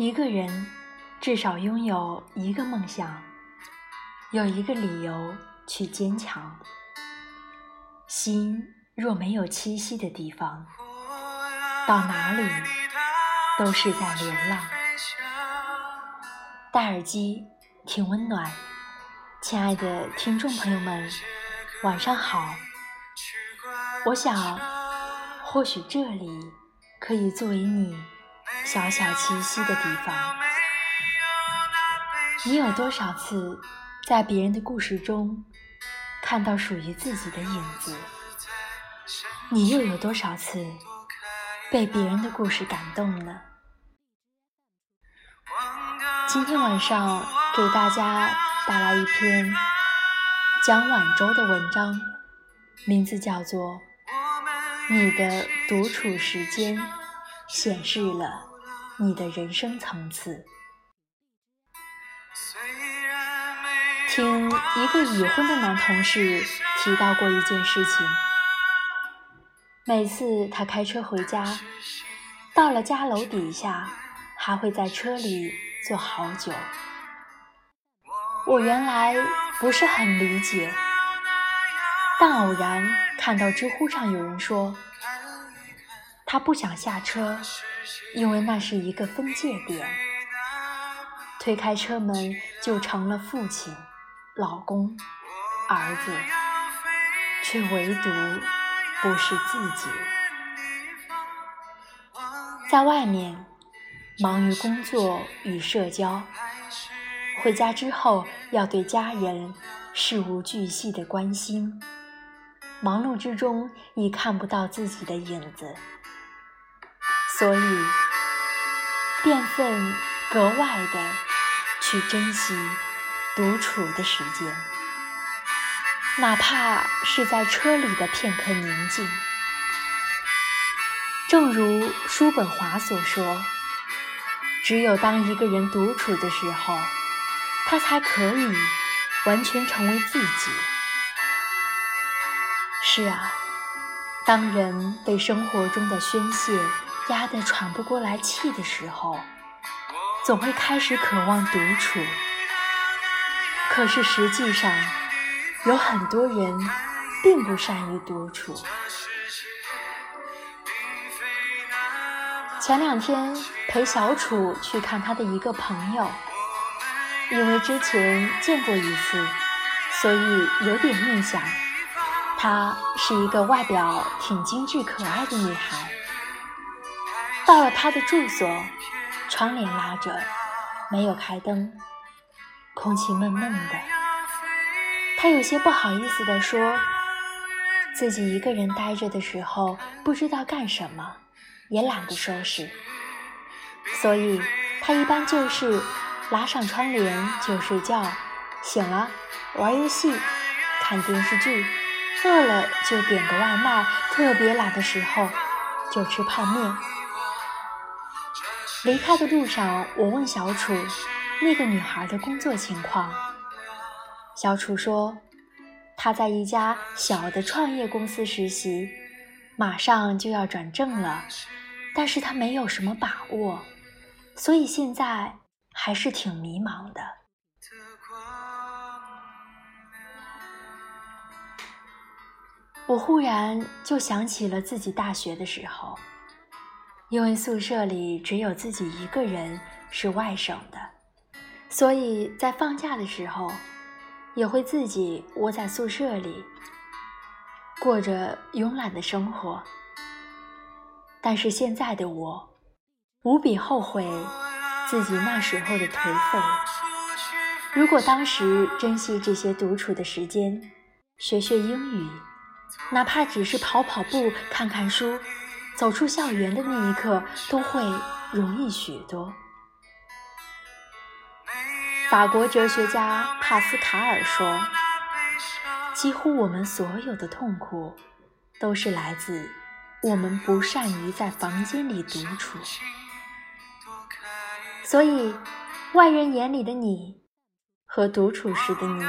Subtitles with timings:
[0.00, 0.66] 一个人
[1.20, 3.22] 至少拥有一个梦想，
[4.30, 5.36] 有一个理由
[5.66, 6.58] 去坚强。
[8.06, 10.66] 心若没有栖息的地方，
[11.86, 12.48] 到哪里
[13.58, 14.58] 都是在流浪。
[16.72, 17.44] 戴耳机，
[17.86, 18.50] 挺温暖。
[19.42, 21.10] 亲爱的听众朋友们，
[21.84, 22.54] 晚上好。
[24.06, 24.58] 我想，
[25.42, 26.40] 或许这里
[26.98, 27.94] 可以作为你
[28.64, 30.36] 小小栖息的地方。
[32.44, 33.60] 你有多少次
[34.06, 35.44] 在别人的故事中
[36.22, 37.96] 看到属于自己的影子？
[39.50, 40.64] 你又有多少次
[41.70, 43.40] 被别人的故事感动呢？
[46.28, 47.26] 今天晚上
[47.56, 48.30] 给大家
[48.66, 49.52] 带来一篇
[50.64, 52.00] 蒋晚舟的文章，
[52.86, 53.80] 名字叫做。
[54.88, 56.80] 你的独处时间
[57.52, 58.46] 显示了
[58.96, 60.44] 你的人生层次。
[64.08, 66.40] 听一个已婚的男同事
[66.78, 68.06] 提到过一件事情：
[69.84, 71.44] 每次他开车回家，
[72.54, 73.90] 到了家楼底下，
[74.38, 75.52] 还会在车里
[75.88, 76.52] 坐好久。
[78.46, 79.16] 我原来
[79.58, 80.72] 不是很理解。
[82.20, 82.86] 但偶然
[83.18, 84.76] 看到知乎上有人说，
[86.32, 87.36] 他不想下车，
[88.14, 89.84] 因为那是一个分界点。
[91.40, 93.74] 推开车门就成了父亲、
[94.36, 94.96] 老公、
[95.68, 96.12] 儿子，
[97.42, 98.08] 却唯独
[99.02, 99.88] 不是自己。
[102.70, 103.44] 在外面
[104.20, 106.22] 忙于工作与社交，
[107.42, 109.52] 回家之后要对家人
[109.92, 111.82] 事无巨细的关心。
[112.80, 115.74] 忙碌之中已看不到自己的影子，
[117.40, 117.84] 所以
[119.24, 119.94] 变分
[120.30, 121.00] 格外的
[121.80, 122.54] 去珍惜
[123.34, 124.54] 独处的时间，
[126.18, 129.08] 哪怕是在车里的片刻宁静。
[131.30, 133.42] 正如叔本华所说
[134.62, 136.78] ：“只有当一个人独处的时候，
[137.68, 138.54] 他才可以
[139.24, 140.50] 完全成为自己。”
[142.84, 143.32] 是啊，
[144.26, 146.52] 当人被生活中的宣泄
[147.10, 149.18] 压得喘不过来气的时候，
[150.24, 152.00] 总会开始渴望独处。
[153.68, 154.72] 可是实际上，
[155.66, 156.70] 有很多人
[157.22, 158.54] 并不善于独处。
[162.60, 163.36] 前两天
[163.68, 166.08] 陪小楚去看他的一个朋友，
[167.32, 169.26] 因为之前见过一次，
[170.00, 171.42] 所以有点印象。
[172.38, 175.99] 她是一个外表挺精致可爱的女孩。
[177.50, 178.48] 到了他的住所，
[179.28, 180.16] 窗帘拉着，
[180.88, 181.72] 没有开灯，
[182.74, 183.74] 空气闷闷的。
[185.18, 186.78] 他有些不好意思地说
[187.92, 191.16] ：“自己一个人待着的时候，不知道干什么，
[191.70, 192.70] 也懒得收拾，
[194.00, 194.40] 所以
[194.80, 195.82] 他一般就是
[196.30, 198.06] 拉上窗帘就睡觉，
[198.62, 199.08] 醒了
[199.56, 200.14] 玩游戏，
[200.82, 201.66] 看电视剧。”
[202.22, 205.28] 饿了就点个外卖，特别懒的时候
[205.90, 206.76] 就吃泡面。
[208.82, 210.72] 离开的路上，我问小楚
[211.42, 213.12] 那个女孩的工作情况。
[214.34, 215.14] 小楚说，
[215.98, 218.88] 她在一家小的创业公司实习，
[219.56, 221.22] 马上就要转正了，
[221.94, 223.60] 但是她没有什么把握，
[224.34, 225.34] 所以现在
[225.74, 227.02] 还是挺迷茫的。
[232.86, 235.98] 我忽然就想起了自己大学的时候，
[237.10, 239.60] 因为宿舍里只有自己一个人
[239.90, 240.78] 是外省的，
[241.68, 243.50] 所以在放假的时候，
[244.36, 246.44] 也会自己窝在宿舍里，
[247.80, 249.60] 过着慵懒的生活。
[251.20, 252.48] 但是现在的我，
[253.24, 254.08] 无比后悔
[254.88, 256.38] 自己那时候的颓废。
[257.74, 260.62] 如果当时珍惜这些独处的时间，
[261.18, 262.08] 学学英语。
[262.92, 265.18] 哪怕只是跑跑步、看看书，
[265.80, 267.82] 走出校园的那一刻，都会
[268.32, 269.32] 容易许多。
[272.10, 274.60] 法国哲学家帕斯卡尔说
[275.96, 277.96] ：“几乎我们所有的痛苦，
[278.58, 279.50] 都是来自
[280.02, 282.58] 我们不善于在房间里独处。”
[284.84, 285.34] 所以，
[285.94, 287.22] 外人眼里的你
[287.86, 289.02] 和独处时的你，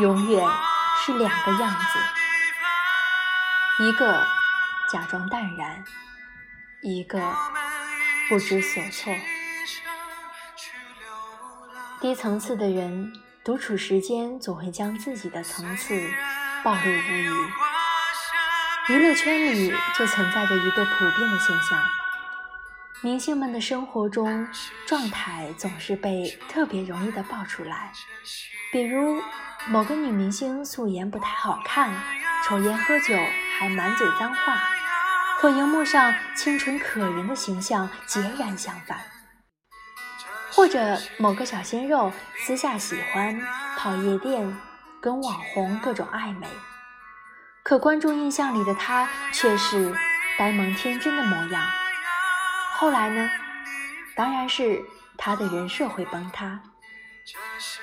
[0.00, 0.46] 永远
[0.98, 1.98] 是两个样子。
[3.84, 4.26] 一个
[4.90, 5.84] 假装淡然，
[6.82, 7.20] 一个
[8.28, 9.14] 不知所措。
[12.00, 13.12] 低层次的人
[13.44, 15.94] 独处时间总会将自己的层次
[16.62, 17.28] 暴露无遗。
[18.88, 21.78] 娱乐圈里就存在着一个普遍的现象：
[23.02, 24.48] 明星们的生活中
[24.86, 27.92] 状态总是被特别容易的爆出来，
[28.72, 29.22] 比如
[29.66, 31.92] 某个女明星素颜不太好看，
[32.46, 33.14] 抽烟喝酒
[33.58, 34.70] 还满嘴脏话，
[35.40, 38.98] 和荧幕上清纯可人的形象截然相反；
[40.50, 43.40] 或者某个小鲜肉私下喜欢
[43.76, 44.58] 跑夜店，
[45.00, 46.48] 跟网红各种暧昧。
[47.62, 49.94] 可观众印象里的他却是
[50.36, 51.64] 呆萌天真的模样。
[52.74, 53.30] 后来呢？
[54.16, 54.82] 当然是
[55.16, 56.60] 他的人设会崩塌。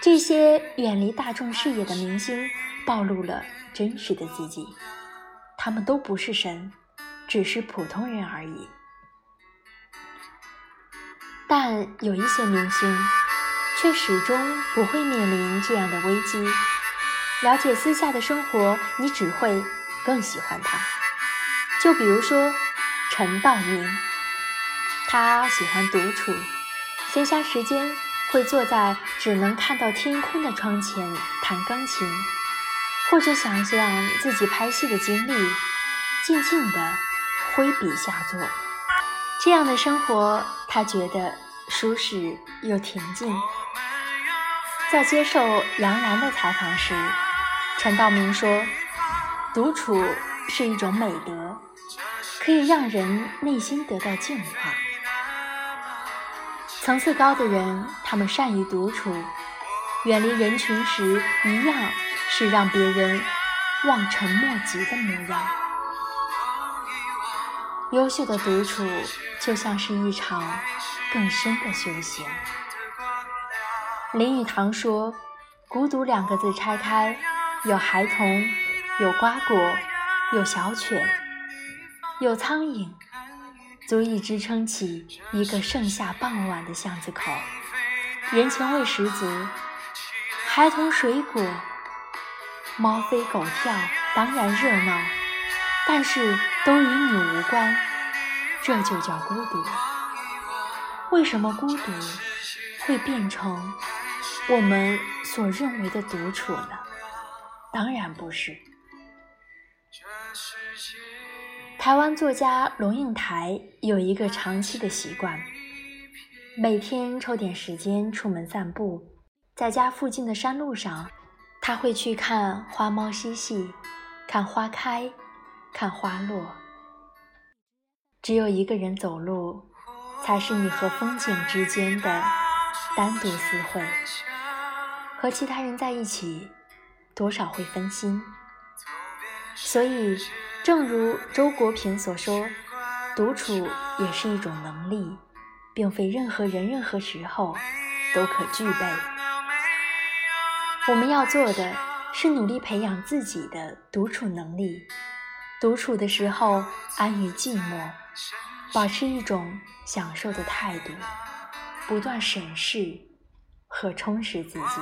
[0.00, 2.50] 这些远离大众视野的明星
[2.84, 4.66] 暴露了真实的自己，
[5.56, 6.72] 他们都不是神，
[7.28, 8.68] 只是普通人而已。
[11.48, 12.98] 但有一些明星
[13.80, 14.38] 却始终
[14.74, 16.44] 不会面临这样的危机。
[17.42, 19.62] 了解私下的生活，你只会
[20.04, 20.78] 更喜欢他。
[21.82, 22.52] 就比如说
[23.12, 23.86] 陈道明，
[25.06, 26.34] 他喜欢独处，
[27.12, 27.94] 闲暇时间
[28.32, 32.08] 会坐在只能看到天空的窗前弹钢琴，
[33.10, 35.32] 或者想象自己拍戏的经历，
[36.24, 36.94] 静静的
[37.56, 38.38] 挥笔下作。
[39.42, 41.34] 这样的生活，他觉得
[41.68, 43.34] 舒适又恬静。
[44.92, 45.40] 在接受
[45.78, 46.94] 杨澜的采访时。
[47.78, 48.62] 陈道明说
[49.54, 50.02] ：“独处
[50.48, 51.60] 是一种美德，
[52.40, 54.72] 可以让人内心得到净化。
[56.80, 59.14] 层次高的人，他们善于独处，
[60.04, 61.76] 远离人群时，一样
[62.30, 63.20] 是让别人
[63.84, 65.65] 望尘莫及的模样。
[67.92, 68.84] 优秀的独处，
[69.40, 70.42] 就像是一场
[71.12, 72.26] 更深的修行。”
[74.14, 75.14] 林语堂说
[75.68, 77.16] ：“孤独两个字拆开。”
[77.64, 78.44] 有孩童，
[79.00, 79.76] 有瓜果，
[80.34, 81.08] 有小犬，
[82.20, 82.88] 有苍蝇，
[83.88, 87.32] 足以支撑起一个盛夏傍晚的巷子口，
[88.30, 89.26] 人情味十足。
[90.46, 91.44] 孩童、水果、
[92.76, 93.74] 猫飞狗跳，
[94.14, 94.96] 当然热闹，
[95.86, 97.76] 但是都与你无关，
[98.62, 99.64] 这就叫孤独。
[101.12, 101.92] 为什么孤独
[102.80, 103.72] 会变成
[104.50, 106.70] 我们所认为的独处呢？
[107.72, 108.56] 当然不是。
[111.78, 115.38] 台湾作家龙应台有一个长期的习惯，
[116.58, 119.00] 每天抽点时间出门散步，
[119.54, 121.08] 在家附近的山路上，
[121.62, 123.72] 他会去看花猫嬉戏，
[124.26, 125.08] 看花开，
[125.78, 126.54] 看花落。
[128.22, 129.62] 只有一个人走路，
[130.24, 132.22] 才是你和风景之间的
[132.96, 133.86] 单独私会，
[135.20, 136.50] 和其他人在一起。
[137.14, 138.22] 多少会分心，
[139.54, 140.18] 所以，
[140.62, 142.46] 正如周国平所说，
[143.14, 143.68] 独处
[143.98, 145.16] 也是一种能力，
[145.74, 147.56] 并非任何人、任何时候
[148.14, 148.86] 都可具备。
[150.88, 151.74] 我们要做的
[152.12, 154.86] 是努力培养自己的独处能力，
[155.58, 156.62] 独处的时候
[156.98, 157.90] 安于寂寞，
[158.74, 160.92] 保持一种享受的态度，
[161.88, 162.98] 不断审视
[163.66, 164.80] 和充实自己。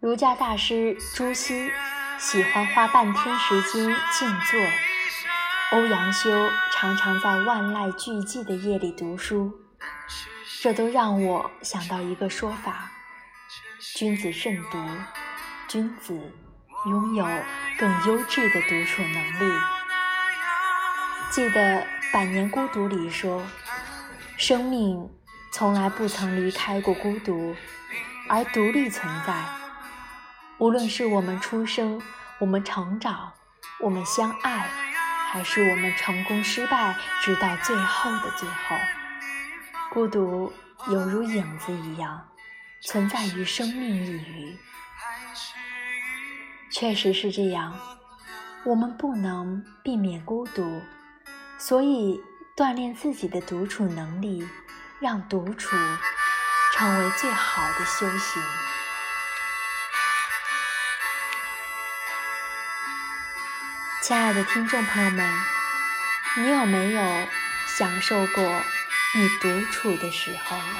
[0.00, 1.70] 儒家大师朱熹
[2.18, 4.60] 喜欢花半天时间静坐，
[5.72, 9.50] 欧阳修常常在万籁俱寂的夜里读书，
[10.60, 12.90] 这都让我想到一个说法：
[13.96, 14.78] 君子慎独，
[15.66, 16.30] 君子
[16.84, 17.26] 拥有
[17.78, 19.60] 更优质的独处能力。
[21.30, 21.80] 记得
[22.12, 23.42] 《百年孤独》里说，
[24.36, 25.08] 生命
[25.54, 27.56] 从来不曾离开过孤独，
[28.28, 29.42] 而独立存在。
[30.58, 32.02] 无论是我们出生，
[32.40, 33.32] 我们成长，
[33.80, 34.68] 我们相爱，
[35.32, 38.76] 还是我们成功失败，直到最后的最后，
[39.90, 40.52] 孤独
[40.88, 42.28] 犹如影子一样，
[42.82, 44.58] 存在于生命一隅。
[46.70, 47.74] 确实是这样，
[48.62, 50.82] 我们不能避免孤独，
[51.56, 52.20] 所以
[52.54, 54.46] 锻炼自己的独处能力，
[55.00, 55.74] 让独处
[56.74, 58.42] 成为最好的修行。
[64.02, 65.32] 亲爱的听众朋友们，
[66.36, 67.28] 你有没有
[67.68, 68.42] 享受过
[69.14, 70.76] 你独处的时候呢？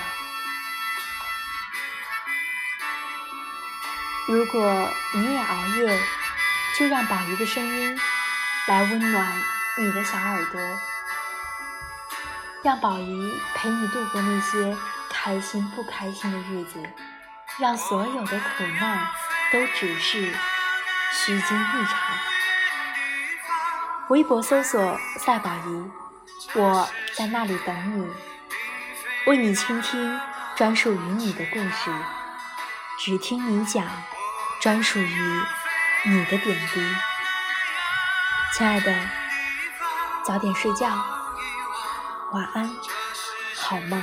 [4.27, 6.03] 如果你也熬夜，
[6.77, 7.97] 就让宝仪的声音
[8.67, 9.33] 来温暖
[9.79, 10.61] 你的小耳朵，
[12.65, 14.77] 让宝仪陪你度过那些
[15.09, 16.83] 开心不开心的日子，
[17.61, 19.07] 让所有的苦难
[19.53, 20.35] 都只是
[21.13, 22.32] 虚惊一场。
[24.13, 25.91] 微博搜索赛宝仪，
[26.53, 28.07] 我在那里等你，
[29.25, 30.21] 为你倾听
[30.55, 31.91] 专属于你的故事，
[32.99, 33.87] 只听你讲。
[34.61, 35.43] 专属于
[36.05, 36.81] 你的点滴，
[38.53, 38.95] 亲爱的，
[40.25, 40.89] 早点睡觉，
[42.33, 42.71] 晚安，
[43.57, 44.01] 好梦。